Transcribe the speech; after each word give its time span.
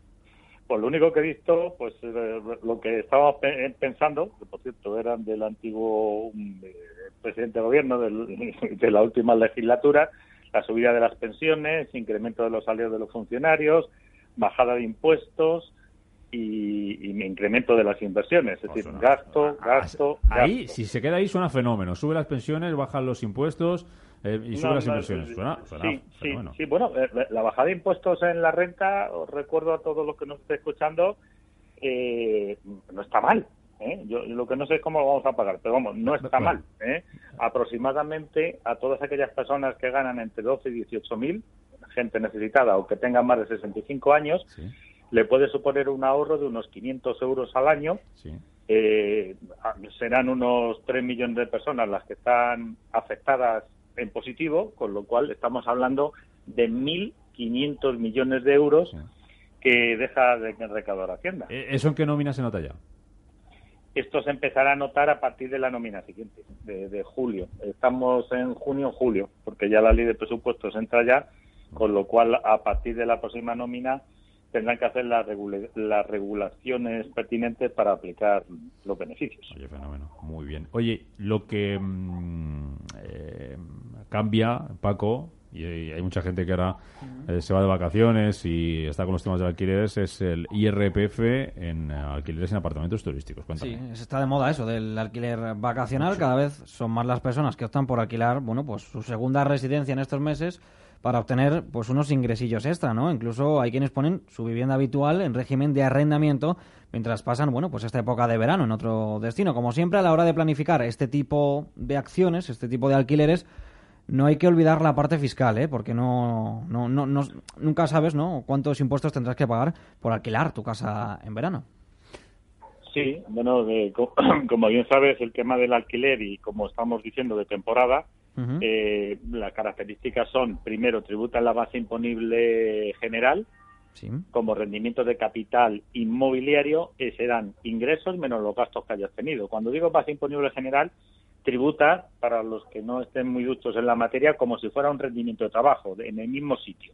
Pues 0.67 0.81
lo 0.81 0.87
único 0.87 1.13
que 1.13 1.21
he 1.21 1.23
visto, 1.25 1.75
pues 1.79 1.93
eh, 2.03 2.41
lo 2.63 2.81
que 2.81 3.01
estábamos 3.01 3.37
pe- 3.37 3.67
eh, 3.67 3.77
pensando, 3.79 4.31
que 4.39 4.47
por 4.47 4.61
cierto 4.61 4.99
eran 4.99 5.25
del 5.25 5.43
antiguo 5.43 6.29
um, 6.29 6.61
eh, 6.63 6.75
presidente 7.21 7.59
de 7.59 7.65
gobierno 7.65 7.99
del- 7.99 8.55
de 8.79 8.91
la 8.91 9.03
última 9.03 9.35
legislatura, 9.35 10.11
la 10.53 10.63
subida 10.63 10.93
de 10.95 11.01
las 11.01 11.15
pensiones, 11.17 11.95
incremento 11.95 12.45
de 12.45 12.51
los 12.51 12.65
salarios 12.65 12.93
de 12.93 12.99
los 12.99 13.11
funcionarios, 13.11 13.91
bajada 14.37 14.75
de 14.77 14.83
impuestos 14.85 15.73
y, 16.31 17.07
y 17.11 17.23
incremento 17.25 17.77
de 17.77 17.85
las 17.85 18.01
inversiones, 18.03 18.57
es 18.65 18.73
decir, 18.75 18.91
gasto, 19.01 19.57
gasto, 19.63 20.19
Ahí, 20.31 20.61
gasto. 20.63 20.73
si 20.75 20.85
se 20.87 21.01
queda 21.03 21.17
ahí, 21.17 21.29
suena 21.29 21.49
fenómeno. 21.51 21.95
Sube 21.95 22.15
las 22.15 22.27
pensiones, 22.27 22.75
bajan 22.75 23.07
los 23.07 23.23
impuestos 23.23 23.87
eh, 24.25 24.41
y 24.45 24.57
sube 24.57 24.69
No, 24.71 24.75
las 24.77 24.87
inversiones. 24.87 25.29
sí, 25.29 25.35
Suena, 25.35 25.59
suena 25.67 25.85
sí, 25.91 26.03
sí, 26.13 26.19
fenómeno. 26.21 26.55
sí, 26.57 26.65
bueno, 26.65 26.91
eh, 26.97 27.09
la- 27.31 27.43
bajada 27.43 27.67
de 27.67 27.73
impuestos 27.73 28.23
en 28.23 28.43
la 28.43 28.51
renta, 28.51 29.11
os 29.13 29.29
recuerdo 29.31 29.73
a 29.75 29.81
todos 29.83 30.05
los 30.07 30.17
que 30.17 30.27
nos 30.27 30.41
estén 30.41 30.57
escuchando, 30.57 31.17
eh, 31.81 32.59
no 32.93 33.03
está 33.03 33.21
mal. 33.21 33.47
¿eh? 33.81 34.03
Yo 34.07 34.21
lo 34.25 34.47
que 34.47 34.57
no 34.57 34.67
sé 34.67 34.77
es 34.77 34.81
cómo 34.81 35.01
lo 35.01 35.07
vamos 35.07 35.27
a 35.27 35.33
pagar, 35.33 35.59
pero 35.63 35.75
vamos, 35.75 35.97
no 35.97 36.15
está 36.15 36.41
mal. 36.41 36.63
¿eh? 36.81 37.05
Aproximadamente 37.39 38.61
a 38.65 38.77
todas 38.77 39.01
aquellas 39.03 39.31
personas 39.31 39.77
que 39.77 39.91
ganan 39.91 40.19
entre 40.21 40.43
12 40.43 40.69
y 40.71 40.73
18 40.73 41.17
mil, 41.17 41.43
gente 41.95 42.19
necesitada 42.21 42.77
o 42.77 42.87
que 42.87 42.97
tengan 42.97 43.27
más 43.27 43.39
de 43.39 43.47
65 43.47 44.13
años, 44.13 44.45
Sí, 44.49 44.63
le 45.11 45.25
puede 45.25 45.49
suponer 45.49 45.89
un 45.89 46.03
ahorro 46.05 46.39
de 46.39 46.47
unos 46.47 46.67
500 46.69 47.21
euros 47.23 47.55
al 47.55 47.69
año 47.69 47.99
sí. 48.15 48.33
eh, 48.69 49.37
serán 49.99 50.29
unos 50.29 50.83
3 50.87 51.05
millones 51.05 51.37
de 51.37 51.47
personas 51.47 51.89
las 51.89 52.05
que 52.05 52.15
están 52.15 52.77
afectadas 52.93 53.65
en 53.97 54.11
positivo, 54.11 54.73
con 54.75 54.95
lo 54.95 55.05
cual 55.05 55.31
estamos 55.31 55.67
hablando 55.69 56.13
de 56.47 56.69
1.500 56.69 57.99
millones 57.99 58.45
de 58.45 58.55
euros 58.55 58.91
Sí. 58.91 58.97
que 59.61 59.97
deja 59.97 60.37
de 60.39 60.53
recaudar 60.67 61.11
Hacienda. 61.11 61.47
Eh, 61.49 61.69
¿Eso 61.71 61.89
en 61.89 61.95
qué 61.95 62.05
nómina 62.07 62.33
se 62.33 62.43
nota 62.43 62.61
ya? 62.61 62.75
Esto 63.95 64.23
se 64.23 64.31
empezará 64.31 64.73
a 64.73 64.77
notar 64.77 65.09
a 65.09 65.21
partir 65.21 65.49
de 65.51 65.59
la 65.59 65.71
nómina 65.71 66.03
siguiente, 66.03 66.43
de, 66.65 66.89
de 66.89 67.03
julio. 67.05 67.47
Estamos 67.65 68.31
en 68.33 68.55
junio, 68.55 68.91
julio, 68.91 69.29
porque 69.45 69.71
ya 69.71 69.81
la 69.81 69.93
ley 69.93 70.05
de 70.05 70.15
presupuestos 70.17 70.75
entra 70.75 71.05
ya, 71.05 71.29
con 71.73 71.95
lo 71.95 72.07
cual 72.07 72.35
a 72.45 72.63
partir 72.65 72.97
de 72.97 73.07
la 73.07 73.21
próxima 73.21 73.55
nómina 73.55 74.03
tendrán 74.55 74.79
que 74.79 74.85
hacer 74.85 75.05
las, 75.05 75.27
regula- 75.27 75.69
las 75.75 76.07
regulaciones 76.07 77.09
pertinentes 77.09 77.73
para 77.73 77.93
aplicar 77.93 78.45
los 78.85 78.97
beneficios. 78.97 79.53
Oye, 79.57 79.67
fenómeno. 79.69 80.09
Muy 80.23 80.47
bien. 80.47 80.69
Oye, 80.71 81.05
lo 81.19 81.47
que 81.47 81.77
mm, 81.79 82.77
eh, 83.03 83.57
cambia, 84.09 84.61
Paco, 84.81 85.31
y 85.53 85.65
hay 85.65 85.93
hay 85.93 86.03
mucha 86.03 86.23
gente 86.23 86.47
que 86.47 86.53
ahora 86.53 86.77
eh, 87.29 87.41
se 87.41 87.53
va 87.53 87.61
de 87.61 87.67
vacaciones 87.67 88.45
y 88.47 88.87
está 88.87 89.05
con 89.05 89.13
los 89.13 89.23
temas 89.25 89.41
de 89.41 89.47
alquileres, 89.47 89.97
es 89.99 90.21
el 90.21 90.47
IRPF 90.53 91.19
en 91.57 91.91
eh, 91.91 91.95
alquileres 91.95 92.53
en 92.53 92.59
apartamentos 92.59 93.03
turísticos. 93.03 93.45
Cuéntame. 93.45 93.77
Sí, 93.95 94.03
está 94.03 94.21
de 94.21 94.27
moda 94.27 94.51
eso 94.51 94.65
del 94.67 94.97
alquiler 94.97 95.55
vacacional. 95.57 96.17
Cada 96.17 96.37
vez 96.37 96.53
son 96.67 96.93
más 96.93 97.07
las 97.07 97.21
personas 97.21 97.57
que 97.57 97.65
optan 97.65 97.87
por 97.87 97.99
alquilar, 98.01 98.41
bueno, 98.41 98.65
pues 98.65 98.83
su 98.83 99.03
segunda 99.03 99.43
residencia 99.45 99.93
en 99.93 99.99
estos 99.99 100.21
meses 100.21 100.61
para 101.05 101.19
obtener 101.19 101.63
pues 101.71 101.91
unos 101.91 102.11
ingresillos 102.11 102.65
extra, 102.65 102.95
¿no? 102.95 103.13
Incluso 103.13 103.61
hay 103.61 103.71
quienes 103.71 103.91
ponen 103.91 104.23
su 104.29 104.43
vivienda 104.43 104.75
habitual 104.77 105.21
en 105.21 105.35
régimen 105.35 105.75
de 105.75 105.83
arrendamiento 105.83 106.57
mientras 106.93 107.23
pasan, 107.23 107.51
bueno, 107.51 107.71
pues 107.71 107.85
esta 107.85 107.99
época 107.99 108.27
de 108.27 108.39
verano 108.39 108.65
en 108.65 108.73
otro 108.73 109.19
destino. 109.21 109.53
Como 109.53 109.73
siempre, 109.73 109.99
a 109.99 110.03
la 110.03 110.15
hora 110.15 110.25
de 110.25 110.33
planificar 110.33 110.81
este 110.81 111.07
tipo 111.07 111.67
de 111.77 111.99
acciones, 111.99 112.49
este 112.49 112.69
tipo 112.69 112.89
de 112.89 112.95
alquileres, 112.95 113.45
no 114.09 114.25
hay 114.25 114.37
que 114.37 114.47
olvidar 114.49 114.81
la 114.81 114.95
parte 114.95 115.19
fiscal, 115.19 115.59
¿eh? 115.59 115.69
Porque 115.69 115.93
no, 115.93 116.65
no, 116.71 116.89
no, 116.89 117.05
no- 117.05 117.29
nunca 117.61 117.87
sabes, 117.87 118.15
¿no? 118.15 118.43
Cuántos 118.47 118.81
impuestos 118.81 119.13
tendrás 119.13 119.37
que 119.37 119.47
pagar 119.47 119.75
por 120.01 120.11
alquilar 120.11 120.53
tu 120.53 120.63
casa 120.63 121.21
en 121.23 121.35
verano. 121.35 121.65
Sí, 122.95 123.19
bueno, 123.29 123.63
de- 123.67 123.93
co- 123.95 124.15
como 124.49 124.69
bien 124.69 124.87
sabes, 124.89 125.21
el 125.21 125.35
tema 125.35 125.59
del 125.59 125.75
alquiler 125.75 126.23
y 126.23 126.39
como 126.39 126.67
estamos 126.67 127.03
diciendo 127.03 127.37
de 127.37 127.45
temporada, 127.45 128.07
Eh, 128.37 129.19
las 129.31 129.53
características 129.53 130.29
son, 130.31 130.59
primero, 130.59 131.03
tributa 131.03 131.39
en 131.39 131.45
la 131.45 131.53
base 131.53 131.79
imponible 131.79 132.93
general, 133.01 133.47
Sí. 133.95 134.11
como 134.33 134.57
rendimiento 134.57 135.05
de 135.05 135.17
capital 135.17 135.83
inmobiliario, 135.93 136.91
que 136.99 137.13
serán 137.13 137.55
ingresos 137.63 138.19
menos 138.19 138.43
los 138.43 138.55
gastos 138.55 138.85
que 138.85 138.95
hayas 138.95 139.13
tenido. 139.13 139.47
Cuando 139.47 139.71
digo 139.71 139.91
base 139.91 140.11
imponible 140.11 140.51
general, 140.51 140.91
tributa, 141.45 142.09
para 142.19 142.43
los 142.43 142.67
que 142.67 142.83
no 142.83 143.03
estén 143.03 143.29
muy 143.29 143.45
duchos 143.45 143.77
en 143.77 143.87
la 143.87 143.95
materia, 143.95 144.37
como 144.37 144.59
si 144.59 144.69
fuera 144.71 144.91
un 144.91 144.99
rendimiento 144.99 145.45
de 145.45 145.51
trabajo, 145.51 145.95
en 146.01 146.19
el 146.19 146.29
mismo 146.29 146.57
sitio. 146.57 146.93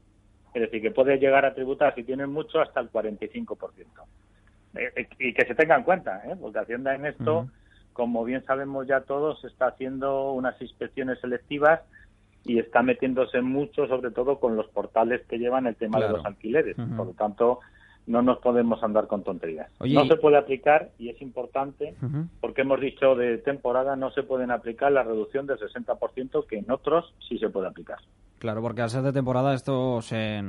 Es 0.52 0.62
decir, 0.62 0.82
que 0.82 0.90
puede 0.90 1.18
llegar 1.18 1.44
a 1.46 1.54
tributar, 1.54 1.94
si 1.94 2.02
tienes 2.02 2.28
mucho, 2.28 2.60
hasta 2.60 2.80
el 2.80 2.90
45%. 2.90 4.04
Eh, 4.74 4.90
eh, 4.96 5.08
y 5.18 5.32
que 5.32 5.46
se 5.46 5.54
tenga 5.54 5.76
en 5.76 5.84
cuenta, 5.84 6.22
¿eh? 6.26 6.36
porque 6.38 6.58
Hacienda 6.58 6.94
en 6.94 7.06
esto. 7.06 7.48
Como 8.00 8.24
bien 8.24 8.42
sabemos 8.46 8.86
ya 8.86 9.02
todos, 9.02 9.44
está 9.44 9.66
haciendo 9.66 10.32
unas 10.32 10.58
inspecciones 10.62 11.20
selectivas 11.20 11.82
y 12.46 12.58
está 12.58 12.82
metiéndose 12.82 13.42
mucho, 13.42 13.86
sobre 13.88 14.10
todo 14.10 14.40
con 14.40 14.56
los 14.56 14.66
portales 14.68 15.20
que 15.28 15.38
llevan 15.38 15.66
el 15.66 15.76
tema 15.76 15.98
Claro. 15.98 16.12
de 16.14 16.16
los 16.16 16.24
alquileres. 16.26 16.76
Por 16.96 17.08
lo 17.08 17.12
tanto, 17.12 17.60
no 18.06 18.22
nos 18.22 18.38
podemos 18.38 18.82
andar 18.82 19.06
con 19.06 19.22
tonterías. 19.22 19.70
Oye, 19.78 19.94
no 19.94 20.04
se 20.06 20.16
puede 20.16 20.36
aplicar, 20.36 20.90
y 20.98 21.10
es 21.10 21.20
importante, 21.22 21.94
porque 22.40 22.62
hemos 22.62 22.80
dicho 22.80 23.14
de 23.14 23.38
temporada, 23.38 23.94
no 23.96 24.10
se 24.10 24.22
pueden 24.22 24.50
aplicar 24.50 24.90
la 24.92 25.02
reducción 25.02 25.46
del 25.46 25.58
60% 25.58 26.46
que 26.46 26.58
en 26.58 26.70
otros 26.70 27.14
sí 27.28 27.38
se 27.38 27.48
puede 27.50 27.68
aplicar. 27.68 27.98
Claro, 28.38 28.62
porque 28.62 28.80
al 28.80 28.88
ser 28.88 29.02
de 29.02 29.12
temporada 29.12 29.52
esto 29.54 30.00
se, 30.00 30.42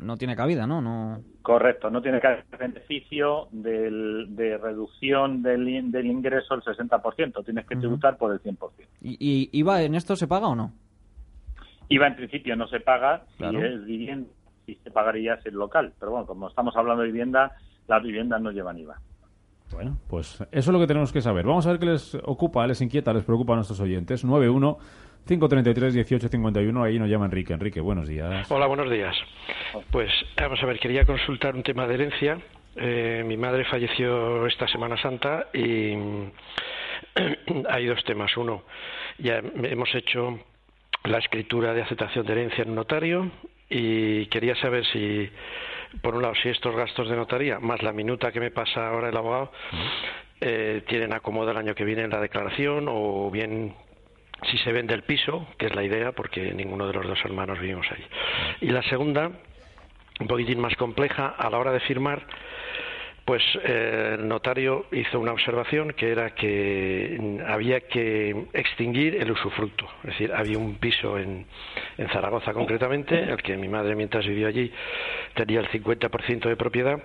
no 0.00 0.16
tiene 0.16 0.34
cabida, 0.34 0.66
¿no? 0.66 0.80
no 0.82 1.20
Correcto, 1.42 1.90
no 1.90 2.02
tiene 2.02 2.20
que 2.20 2.26
haber 2.26 2.44
beneficio 2.58 3.46
del- 3.52 4.34
de 4.34 4.58
reducción 4.58 5.42
del, 5.42 5.92
del 5.92 6.06
ingreso 6.06 6.54
el 6.54 6.62
60%, 6.62 7.44
tienes 7.44 7.64
que 7.66 7.76
tributar 7.76 8.18
por 8.18 8.32
el 8.32 8.40
100%. 8.42 8.58
¿Y, 9.00 9.16
y 9.20 9.48
IVA 9.60 9.82
en 9.84 9.94
esto 9.94 10.16
se 10.16 10.26
paga 10.26 10.48
o 10.48 10.56
no? 10.56 10.72
IVA 11.88 12.08
en 12.08 12.16
principio 12.16 12.56
no 12.56 12.66
se 12.66 12.80
paga 12.80 13.22
Claro. 13.38 13.60
si 13.60 13.64
es 13.64 13.84
vivienda, 13.84 14.28
si 14.66 14.74
se 14.76 14.90
pagaría 14.90 15.38
es 15.44 15.52
local, 15.52 15.92
pero 15.98 16.12
bueno, 16.12 16.26
como 16.26 16.48
estamos 16.48 16.76
hablando 16.76 17.02
de 17.02 17.08
vivienda, 17.08 17.52
las 17.86 18.02
viviendas 18.02 18.40
no 18.42 18.50
llevan 18.50 18.78
IVA. 18.78 19.00
Bueno, 19.72 19.96
pues 20.08 20.40
eso 20.40 20.46
es 20.50 20.68
lo 20.68 20.78
que 20.78 20.86
tenemos 20.86 21.12
que 21.12 21.20
saber. 21.20 21.46
Vamos 21.46 21.66
a 21.66 21.70
ver 21.70 21.78
qué 21.78 21.86
les 21.86 22.14
ocupa, 22.24 22.66
les 22.66 22.80
inquieta, 22.80 23.12
les 23.12 23.24
preocupa 23.24 23.52
a 23.54 23.56
nuestros 23.56 23.80
oyentes. 23.80 24.24
91 24.24 24.78
533 25.26 25.94
1851, 25.94 26.84
ahí 26.84 26.98
nos 26.98 27.08
llama 27.08 27.24
Enrique. 27.24 27.52
Enrique, 27.52 27.80
buenos 27.80 28.06
días. 28.06 28.48
Hola, 28.50 28.66
buenos 28.66 28.88
días. 28.88 29.16
Pues 29.90 30.10
vamos 30.36 30.62
a 30.62 30.66
ver, 30.66 30.78
quería 30.78 31.04
consultar 31.04 31.54
un 31.54 31.62
tema 31.62 31.86
de 31.86 31.94
herencia 31.94 32.38
Eh, 32.78 33.24
mi 33.26 33.38
madre 33.38 33.64
falleció 33.64 34.46
esta 34.46 34.68
Semana 34.68 35.00
Santa 35.00 35.46
y 35.54 35.94
hay 37.70 37.86
dos 37.86 38.04
temas. 38.04 38.36
Uno, 38.36 38.64
ya 39.18 39.38
hemos 39.38 39.92
hecho 39.94 40.38
la 41.04 41.18
escritura 41.18 41.72
de 41.72 41.82
aceptación 41.82 42.26
de 42.26 42.32
herencia 42.32 42.62
en 42.62 42.70
un 42.70 42.76
notario 42.76 43.30
y 43.68 44.26
quería 44.26 44.54
saber 44.56 44.84
si, 44.86 45.28
por 46.02 46.14
un 46.14 46.22
lado, 46.22 46.34
si 46.42 46.48
estos 46.48 46.74
gastos 46.74 47.08
de 47.08 47.16
notaría, 47.16 47.58
más 47.58 47.82
la 47.82 47.92
minuta 47.92 48.32
que 48.32 48.40
me 48.40 48.50
pasa 48.50 48.88
ahora 48.88 49.08
el 49.08 49.16
abogado, 49.16 49.52
eh, 50.40 50.82
tienen 50.86 51.12
acomodo 51.12 51.50
el 51.50 51.56
año 51.56 51.74
que 51.74 51.84
viene 51.84 52.02
en 52.02 52.10
la 52.10 52.20
declaración 52.20 52.86
o 52.88 53.30
bien 53.30 53.74
si 54.50 54.58
se 54.58 54.72
vende 54.72 54.94
el 54.94 55.02
piso, 55.02 55.46
que 55.58 55.66
es 55.66 55.74
la 55.74 55.82
idea, 55.82 56.12
porque 56.12 56.52
ninguno 56.52 56.86
de 56.86 56.92
los 56.92 57.06
dos 57.06 57.18
hermanos 57.24 57.58
vivimos 57.58 57.86
ahí. 57.90 58.04
Y 58.60 58.68
la 58.70 58.82
segunda, 58.82 59.30
un 60.20 60.26
poquitín 60.26 60.60
más 60.60 60.76
compleja, 60.76 61.28
a 61.28 61.48
la 61.48 61.58
hora 61.58 61.72
de 61.72 61.80
firmar, 61.80 62.26
pues 63.26 63.42
eh, 63.64 64.14
el 64.20 64.28
notario 64.28 64.86
hizo 64.92 65.18
una 65.18 65.32
observación 65.32 65.92
que 65.94 66.12
era 66.12 66.30
que 66.30 67.42
había 67.44 67.80
que 67.80 68.46
extinguir 68.52 69.16
el 69.16 69.32
usufructo. 69.32 69.84
Es 70.04 70.10
decir, 70.10 70.32
había 70.32 70.56
un 70.58 70.76
piso 70.76 71.18
en, 71.18 71.44
en 71.98 72.08
Zaragoza 72.10 72.52
concretamente, 72.52 73.20
el 73.20 73.42
que 73.42 73.56
mi 73.56 73.66
madre 73.66 73.96
mientras 73.96 74.24
vivió 74.24 74.46
allí 74.46 74.72
tenía 75.34 75.58
el 75.58 75.68
50% 75.68 76.48
de 76.48 76.56
propiedad 76.56 77.02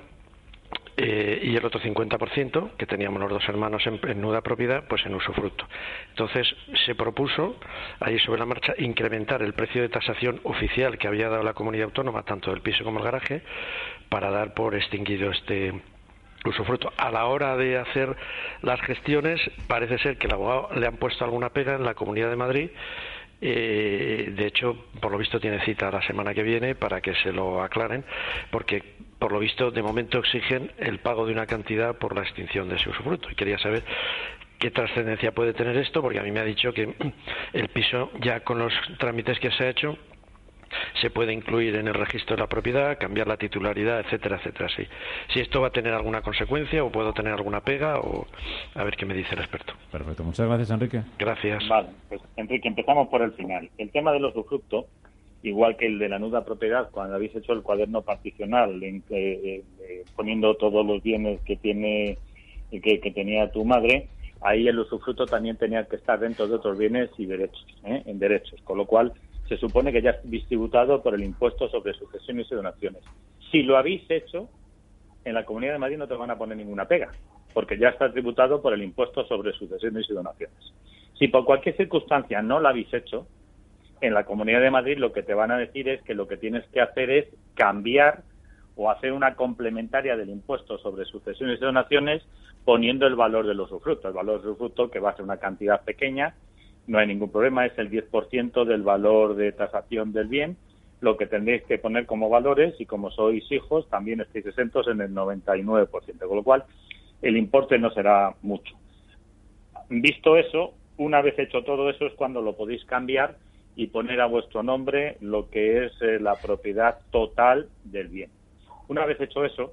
eh, 0.95 1.41
y 1.41 1.56
el 1.56 1.65
otro 1.65 1.81
50% 1.81 2.75
que 2.77 2.85
teníamos 2.85 3.19
los 3.19 3.31
dos 3.31 3.50
hermanos 3.50 3.81
en, 3.88 4.00
en, 4.07 4.21
nuda 4.21 4.41
propiedad, 4.41 4.83
pues 4.88 5.03
en 5.07 5.15
usufructo. 5.15 5.65
Entonces 6.09 6.47
se 6.85 6.94
propuso, 6.94 7.56
ahí 8.00 8.19
sobre 8.19 8.39
la 8.39 8.45
marcha, 8.45 8.75
incrementar 8.77 9.41
el 9.41 9.53
precio 9.53 9.81
de 9.81 9.89
tasación 9.89 10.39
oficial 10.44 11.00
que 11.00 11.07
había 11.07 11.29
dado 11.29 11.41
la 11.41 11.56
comunidad 11.56 11.85
autónoma, 11.85 12.21
tanto 12.21 12.51
del 12.51 12.62
piso 12.62 12.83
como 12.83 13.00
el 13.00 13.06
garaje, 13.06 13.41
para 14.09 14.29
dar 14.29 14.53
por 14.53 14.75
extinguido 14.75 15.31
este 15.31 15.74
usufructo. 16.45 16.91
A 16.97 17.11
la 17.11 17.25
hora 17.25 17.55
de 17.55 17.77
hacer 17.77 18.15
las 18.61 18.81
gestiones, 18.81 19.39
parece 19.67 19.97
ser 19.99 20.17
que 20.17 20.27
el 20.27 20.33
abogado 20.33 20.69
le 20.75 20.88
han 20.88 20.97
puesto 20.97 21.23
alguna 21.23 21.49
pega 21.49 21.75
en 21.75 21.83
la 21.83 21.93
Comunidad 21.93 22.29
de 22.29 22.35
Madrid. 22.35 22.69
Eh, 23.43 24.33
de 24.35 24.45
hecho, 24.45 24.85
por 24.99 25.11
lo 25.11 25.17
visto 25.17 25.39
tiene 25.39 25.63
cita 25.65 25.89
la 25.89 26.01
semana 26.03 26.33
que 26.33 26.43
viene 26.43 26.75
para 26.75 27.01
que 27.01 27.15
se 27.15 27.31
lo 27.31 27.63
aclaren, 27.63 28.05
porque 28.51 28.83
por 29.17 29.31
lo 29.31 29.39
visto 29.39 29.71
de 29.71 29.81
momento 29.81 30.19
exigen 30.19 30.71
el 30.77 30.99
pago 30.99 31.25
de 31.25 31.33
una 31.33 31.47
cantidad 31.47 31.97
por 31.97 32.15
la 32.15 32.21
extinción 32.21 32.69
de 32.69 32.75
ese 32.75 32.89
usufructo. 32.89 33.31
Y 33.31 33.35
quería 33.35 33.57
saber 33.57 33.83
qué 34.59 34.69
trascendencia 34.69 35.31
puede 35.31 35.53
tener 35.53 35.75
esto, 35.77 36.01
porque 36.01 36.19
a 36.19 36.23
mí 36.23 36.31
me 36.31 36.39
ha 36.39 36.45
dicho 36.45 36.71
que 36.71 36.93
el 37.53 37.67
piso 37.69 38.11
ya 38.21 38.41
con 38.41 38.59
los 38.59 38.73
trámites 38.99 39.39
que 39.39 39.51
se 39.51 39.63
ha 39.63 39.69
hecho 39.69 39.97
se 41.01 41.09
puede 41.09 41.33
incluir 41.33 41.75
en 41.75 41.88
el 41.88 41.94
registro 41.94 42.35
de 42.35 42.41
la 42.41 42.47
propiedad, 42.47 42.97
cambiar 42.97 43.27
la 43.27 43.38
titularidad, 43.38 44.00
etcétera, 44.00 44.38
etcétera. 44.38 44.69
Sí. 44.75 44.83
Si 45.33 45.39
esto 45.39 45.62
va 45.62 45.68
a 45.68 45.71
tener 45.71 45.94
alguna 45.94 46.21
consecuencia 46.21 46.83
o 46.83 46.91
puedo 46.91 47.13
tener 47.13 47.33
alguna 47.33 47.62
pega 47.62 48.00
o 48.00 48.27
a 48.75 48.83
ver 48.83 48.95
qué 48.95 49.06
me 49.06 49.13
dice 49.13 49.35
el 49.35 49.41
experto. 49.41 49.73
Perfecto. 49.91 50.23
Muchas 50.23 50.47
gracias, 50.47 50.69
Enrique. 50.71 51.01
Gracias. 51.18 51.68
Vale, 51.68 51.89
pues 52.09 52.21
Enrique, 52.38 52.68
empezamos 52.68 53.07
por 53.09 53.21
el 53.21 53.33
final. 53.33 53.69
El 53.77 53.91
tema 53.91 54.12
del 54.12 54.25
usufructo, 54.25 54.88
igual 55.44 55.77
que 55.77 55.88
el 55.88 56.00
de 56.00 56.09
la 56.09 56.19
nuda 56.19 56.45
propiedad, 56.45 56.89
cuando 56.91 57.15
habéis 57.15 57.35
hecho 57.35 57.53
el 57.53 57.62
cuaderno 57.62 58.01
particional, 58.01 58.81
en, 58.83 59.03
eh, 59.09 59.63
eh, 59.81 60.03
poniendo 60.15 60.56
todos 60.56 60.85
los 60.85 61.01
bienes 61.01 61.39
que 61.41 61.56
tiene 61.56 62.17
que, 62.69 63.01
que 63.01 63.12
tenía 63.12 63.51
tu 63.51 63.65
madre, 63.65 64.07
ahí 64.41 64.67
el 64.67 64.79
usufructo 64.79 65.25
también 65.25 65.57
tenía 65.57 65.85
que 65.85 65.97
estar 65.97 66.19
dentro 66.19 66.47
de 66.47 66.56
otros 66.56 66.77
bienes 66.77 67.09
y 67.17 67.25
derechos, 67.25 67.65
¿eh? 67.85 68.03
en 68.06 68.19
derechos, 68.19 68.59
con 68.63 68.77
lo 68.77 68.85
cual 68.85 69.13
se 69.51 69.57
supone 69.57 69.92
que 69.92 70.01
ya 70.01 70.12
es 70.12 70.31
distributado 70.31 71.03
por 71.03 71.13
el 71.13 71.25
impuesto 71.25 71.68
sobre 71.68 71.94
sucesiones 71.94 72.48
y 72.50 72.56
donaciones. 72.56 73.03
Si 73.51 73.63
lo 73.63 73.75
habéis 73.75 74.09
hecho, 74.09 74.48
en 75.25 75.33
la 75.33 75.44
Comunidad 75.44 75.74
de 75.74 75.80
Madrid 75.80 75.98
no 75.98 76.07
te 76.07 76.13
van 76.13 76.31
a 76.31 76.38
poner 76.38 76.56
ninguna 76.56 76.86
pega, 76.86 77.12
porque 77.53 77.77
ya 77.77 77.89
está 77.89 78.09
tributado 78.09 78.62
por 78.62 78.74
el 78.74 78.81
impuesto 78.81 79.25
sobre 79.25 79.51
sucesiones 79.51 80.09
y 80.09 80.13
donaciones. 80.13 80.56
Si 81.19 81.27
por 81.27 81.44
cualquier 81.44 81.75
circunstancia 81.75 82.42
no 82.42 82.62
lo 82.62 82.69
habéis 82.69 82.94
hecho, 82.94 83.27
en 84.00 84.13
la 84.13 84.24
Comunidad 84.24 84.62
de 84.62 84.71
Madrid 84.71 84.98
lo 84.98 85.12
que 85.12 85.21
te 85.21 85.33
van 85.33 85.51
a 85.51 85.57
decir 85.57 85.89
es 85.89 86.01
que 86.03 86.15
lo 86.15 86.30
que 86.30 86.38
tienes 86.38 86.65
que 86.69 86.80
hacer 86.80 87.09
es 87.09 87.27
cambiar 87.53 88.24
o 88.77 88.89
hacer 88.89 89.12
una 89.12 89.36
complementaria 89.36 90.15
del 90.15 90.30
impuesto 90.30 90.77
sobre 90.77 91.03
sucesiones 91.03 91.59
y 91.59 91.65
donaciones 91.65 92.24
poniendo 92.63 93.06
el 93.06 93.18
valor 93.18 93.45
del 93.45 93.59
usufructo. 93.59 94.07
El 94.07 94.13
valor 94.13 94.39
del 94.39 94.51
usufructo, 94.51 94.89
que 94.89 95.01
va 95.01 95.09
a 95.09 95.15
ser 95.18 95.25
una 95.25 95.39
cantidad 95.39 95.83
pequeña, 95.83 96.36
no 96.91 96.99
hay 96.99 97.07
ningún 97.07 97.31
problema, 97.31 97.65
es 97.65 97.77
el 97.77 97.89
10% 97.89 98.65
del 98.65 98.81
valor 98.81 99.35
de 99.35 99.53
tasación 99.53 100.11
del 100.11 100.27
bien, 100.27 100.57
lo 100.99 101.15
que 101.15 101.25
tendréis 101.25 101.63
que 101.63 101.77
poner 101.77 102.05
como 102.05 102.27
valores 102.27 102.75
y 102.79 102.85
como 102.85 103.09
sois 103.11 103.49
hijos 103.49 103.88
también 103.89 104.19
estáis 104.19 104.45
exentos 104.45 104.89
en 104.89 104.99
el 104.99 105.13
99%, 105.15 106.27
con 106.27 106.35
lo 106.35 106.43
cual 106.43 106.65
el 107.21 107.38
importe 107.38 107.79
no 107.79 107.91
será 107.91 108.35
mucho. 108.41 108.75
Visto 109.89 110.35
eso, 110.35 110.73
una 110.97 111.21
vez 111.21 111.39
hecho 111.39 111.63
todo 111.63 111.89
eso 111.89 112.05
es 112.05 112.13
cuando 112.15 112.41
lo 112.41 112.57
podéis 112.57 112.83
cambiar 112.83 113.38
y 113.77 113.88
poner 113.88 114.19
a 114.19 114.25
vuestro 114.25 114.61
nombre 114.61 115.15
lo 115.21 115.49
que 115.49 115.85
es 115.85 115.93
eh, 116.01 116.19
la 116.19 116.35
propiedad 116.35 116.99
total 117.09 117.69
del 117.85 118.09
bien. 118.09 118.29
Una 118.89 119.05
vez 119.05 119.19
hecho 119.21 119.45
eso, 119.45 119.71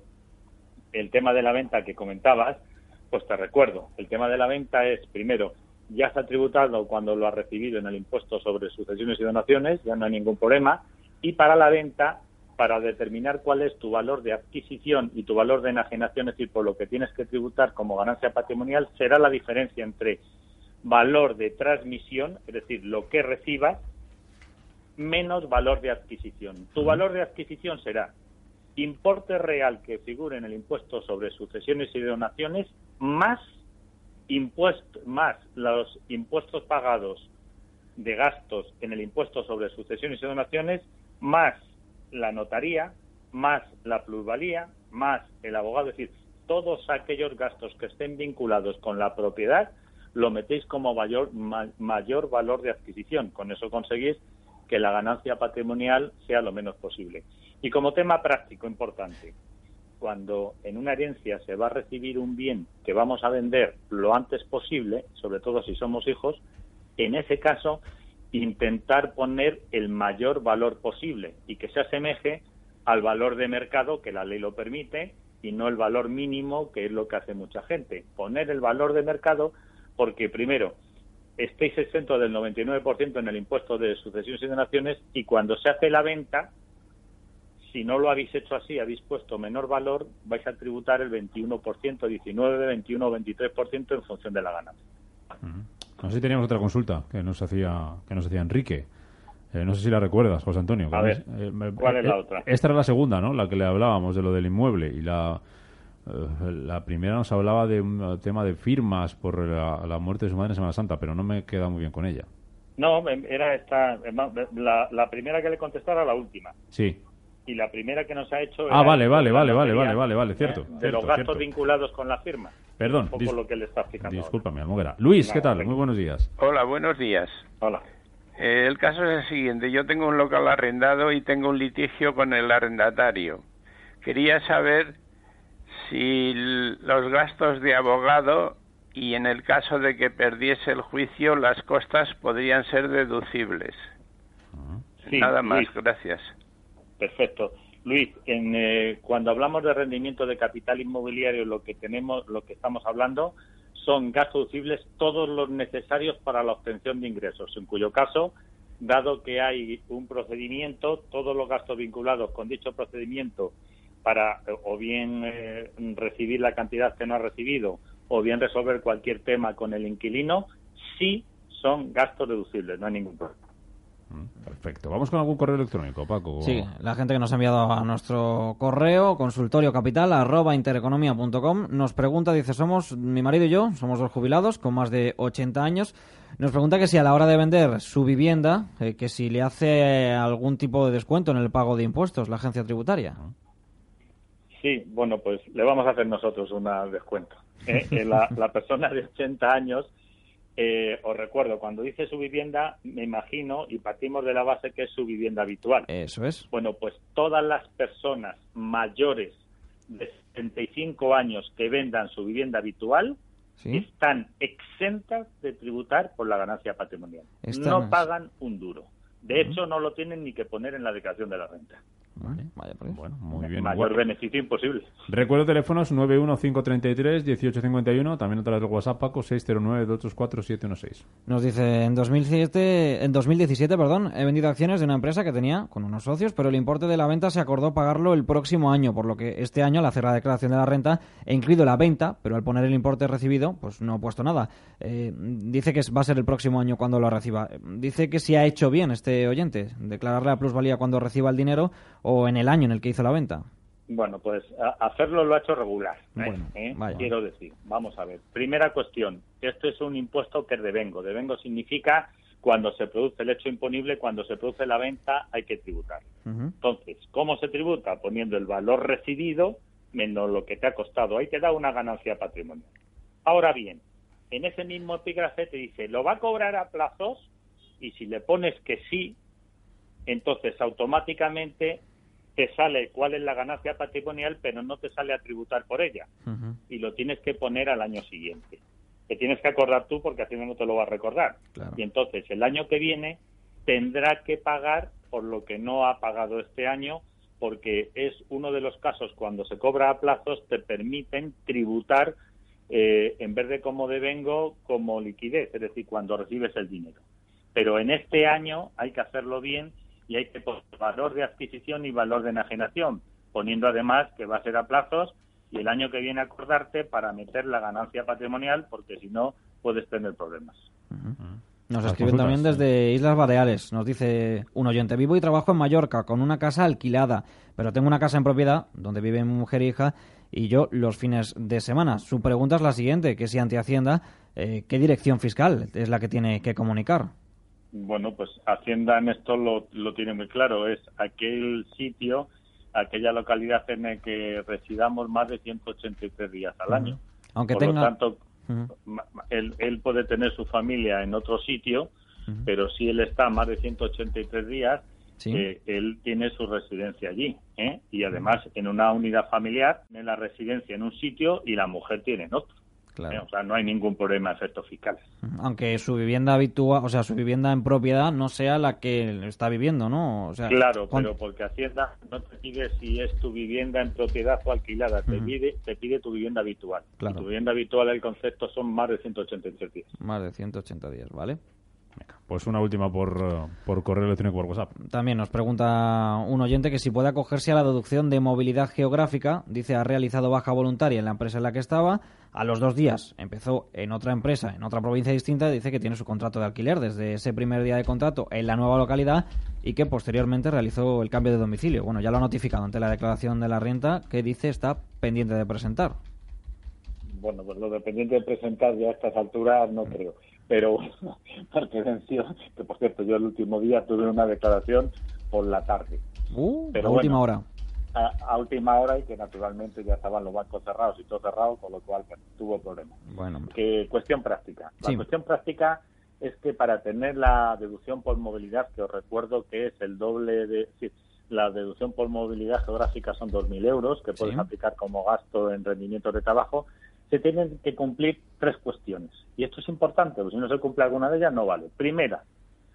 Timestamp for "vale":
118.83-119.09, 119.09-119.33, 119.33-119.53, 119.53-119.73, 119.73-119.95, 119.95-120.15, 120.15-120.35, 381.11-381.39, 441.47-441.71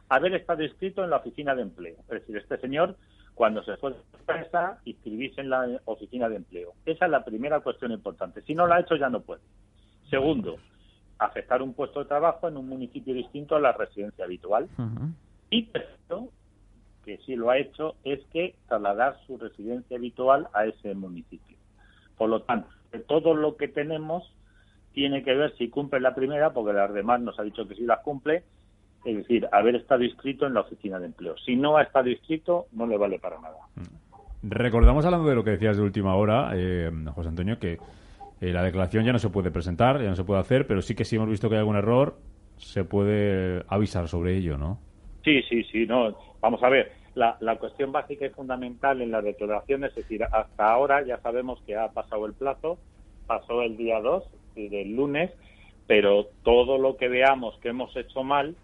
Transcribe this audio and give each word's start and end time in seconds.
haber 0.09 0.33
estado 0.35 0.63
inscrito 0.63 1.03
en 1.03 1.09
la 1.09 1.17
oficina 1.17 1.55
de 1.55 1.61
empleo. 1.61 1.95
Es 2.01 2.21
decir, 2.21 2.37
este 2.37 2.57
señor, 2.57 2.95
cuando 3.35 3.63
se 3.63 3.77
fue 3.77 3.91
de 3.91 3.97
la 3.97 4.19
empresa, 4.19 4.79
inscribirse 4.85 5.41
en 5.41 5.49
la 5.49 5.81
oficina 5.85 6.29
de 6.29 6.37
empleo. 6.37 6.73
Esa 6.85 7.05
es 7.05 7.11
la 7.11 7.23
primera 7.23 7.59
cuestión 7.59 7.91
importante. 7.91 8.41
Si 8.43 8.55
no 8.55 8.65
lo 8.65 8.73
ha 8.73 8.79
hecho, 8.79 8.95
ya 8.95 9.09
no 9.09 9.21
puede. 9.21 9.41
Segundo, 10.09 10.57
aceptar 11.19 11.61
un 11.61 11.73
puesto 11.73 11.99
de 11.99 12.05
trabajo 12.05 12.47
en 12.47 12.57
un 12.57 12.67
municipio 12.67 13.13
distinto 13.13 13.55
a 13.55 13.59
la 13.59 13.71
residencia 13.71 14.25
habitual. 14.25 14.67
Y 15.49 15.63
tercero, 15.65 16.29
que 17.05 17.17
sí 17.19 17.35
lo 17.35 17.49
ha 17.49 17.57
hecho, 17.57 17.95
es 18.03 18.19
que 18.31 18.55
trasladar 18.67 19.17
su 19.25 19.37
residencia 19.37 19.97
habitual 19.97 20.47
a 20.53 20.65
ese 20.65 20.93
municipio. 20.95 21.57
Por 22.17 22.29
lo 22.29 22.41
tanto, 22.43 22.69
de 22.93 22.99
todo 22.99 23.33
lo 23.33 23.57
que 23.57 23.67
tenemos 23.67 24.31
tiene 24.93 25.23
que 25.23 25.33
ver 25.33 25.53
si 25.57 25.69
cumple 25.69 25.99
la 25.99 26.13
primera, 26.13 26.53
porque 26.53 26.73
las 26.73 26.93
demás 26.93 27.19
nos 27.19 27.37
ha 27.39 27.43
dicho 27.43 27.67
que 27.67 27.75
sí 27.75 27.81
las 27.81 27.99
cumple, 28.01 28.43
es 29.03 29.17
decir, 29.17 29.47
haber 29.51 29.75
estado 29.75 30.03
inscrito 30.03 30.45
en 30.45 30.53
la 30.53 30.61
oficina 30.61 30.99
de 30.99 31.07
empleo. 31.07 31.35
Si 31.37 31.55
no 31.55 31.77
ha 31.77 31.83
estado 31.83 32.09
inscrito, 32.09 32.67
no 32.71 32.85
le 32.85 32.97
vale 32.97 33.19
para 33.19 33.39
nada. 33.41 33.57
Recordamos, 34.43 35.03
hablando 35.05 35.27
de 35.27 35.35
lo 35.35 35.43
que 35.43 35.51
decías 35.51 35.77
de 35.77 35.83
última 35.83 36.15
hora, 36.15 36.51
eh, 36.53 36.91
José 37.13 37.29
Antonio, 37.29 37.57
que 37.57 37.79
eh, 38.39 38.53
la 38.53 38.61
declaración 38.61 39.03
ya 39.03 39.11
no 39.11 39.19
se 39.19 39.29
puede 39.29 39.51
presentar, 39.51 39.99
ya 40.01 40.09
no 40.09 40.15
se 40.15 40.23
puede 40.23 40.41
hacer, 40.41 40.67
pero 40.67 40.81
sí 40.81 40.95
que 40.95 41.05
si 41.05 41.15
hemos 41.15 41.29
visto 41.29 41.49
que 41.49 41.55
hay 41.55 41.59
algún 41.59 41.75
error, 41.75 42.17
se 42.57 42.83
puede 42.83 43.63
avisar 43.67 44.07
sobre 44.07 44.37
ello, 44.37 44.57
¿no? 44.57 44.79
Sí, 45.23 45.41
sí, 45.49 45.63
sí, 45.63 45.85
no. 45.87 46.15
Vamos 46.39 46.61
a 46.61 46.69
ver, 46.69 46.91
la, 47.15 47.37
la 47.39 47.57
cuestión 47.57 47.91
básica 47.91 48.25
y 48.25 48.29
fundamental 48.29 49.01
en 49.01 49.11
las 49.11 49.23
declaraciones 49.23 49.91
es 49.91 49.95
decir, 49.95 50.23
hasta 50.23 50.71
ahora 50.71 51.05
ya 51.05 51.19
sabemos 51.21 51.61
que 51.65 51.75
ha 51.75 51.89
pasado 51.89 52.25
el 52.25 52.33
plazo, 52.33 52.77
pasó 53.27 53.61
el 53.61 53.77
día 53.77 53.99
2 54.01 54.23
del 54.55 54.95
lunes, 54.95 55.31
pero 55.87 56.27
todo 56.43 56.77
lo 56.77 56.97
que 56.97 57.07
veamos 57.07 57.57
que 57.59 57.69
hemos 57.69 57.95
hecho 57.95 58.23
mal, 58.23 58.55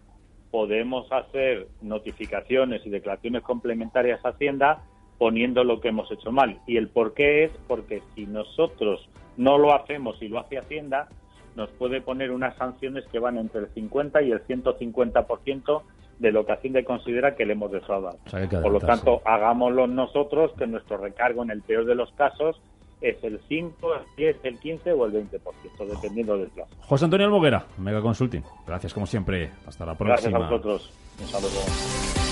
podemos 0.51 1.11
hacer 1.11 1.67
notificaciones 1.81 2.85
y 2.85 2.89
declaraciones 2.89 3.43
complementarias 3.43 4.23
a 4.25 4.29
Hacienda 4.29 4.83
poniendo 5.17 5.63
lo 5.63 5.81
que 5.81 5.89
hemos 5.89 6.11
hecho 6.11 6.31
mal. 6.31 6.59
Y 6.65 6.77
el 6.77 6.87
por 6.87 7.13
qué 7.13 7.43
es 7.43 7.51
porque 7.67 8.01
si 8.15 8.25
nosotros 8.25 9.07
no 9.37 9.57
lo 9.57 9.73
hacemos 9.73 10.21
y 10.21 10.27
lo 10.27 10.39
hace 10.39 10.57
Hacienda, 10.57 11.09
nos 11.55 11.69
puede 11.71 12.01
poner 12.01 12.31
unas 12.31 12.55
sanciones 12.55 13.05
que 13.11 13.19
van 13.19 13.37
entre 13.37 13.61
el 13.61 13.67
50 13.73 14.21
y 14.21 14.31
el 14.31 14.45
150% 14.45 15.81
de 16.19 16.31
lo 16.31 16.45
que 16.45 16.51
Hacienda 16.51 16.83
considera 16.83 17.35
que 17.35 17.45
le 17.45 17.53
hemos 17.53 17.71
defraudado. 17.71 18.17
Por 18.29 18.71
lo 18.71 18.79
tanto, 18.79 19.21
hagámoslo 19.25 19.87
nosotros, 19.87 20.51
que 20.57 20.67
nuestro 20.67 20.97
recargo 20.97 21.43
en 21.43 21.51
el 21.51 21.61
peor 21.61 21.85
de 21.85 21.95
los 21.95 22.11
casos 22.13 22.59
es 23.01 23.23
el 23.23 23.39
5, 23.47 23.95
el 23.95 24.01
10, 24.17 24.37
el 24.43 24.59
15 24.59 24.91
o 24.91 25.05
el 25.05 25.13
20%, 25.13 25.39
dependiendo 25.87 26.37
del 26.37 26.49
plazo. 26.49 26.75
José 26.81 27.05
Antonio 27.05 27.27
Almoguera, 27.27 27.65
Mega 27.77 28.01
Consulting. 28.01 28.43
Gracias 28.67 28.93
como 28.93 29.05
siempre. 29.05 29.51
Hasta 29.65 29.85
la 29.85 29.95
próxima. 29.95 30.15
Gracias 30.15 30.33
a 30.33 30.39
vosotros. 30.39 30.93
Un 31.21 31.27
saludo. 31.27 32.28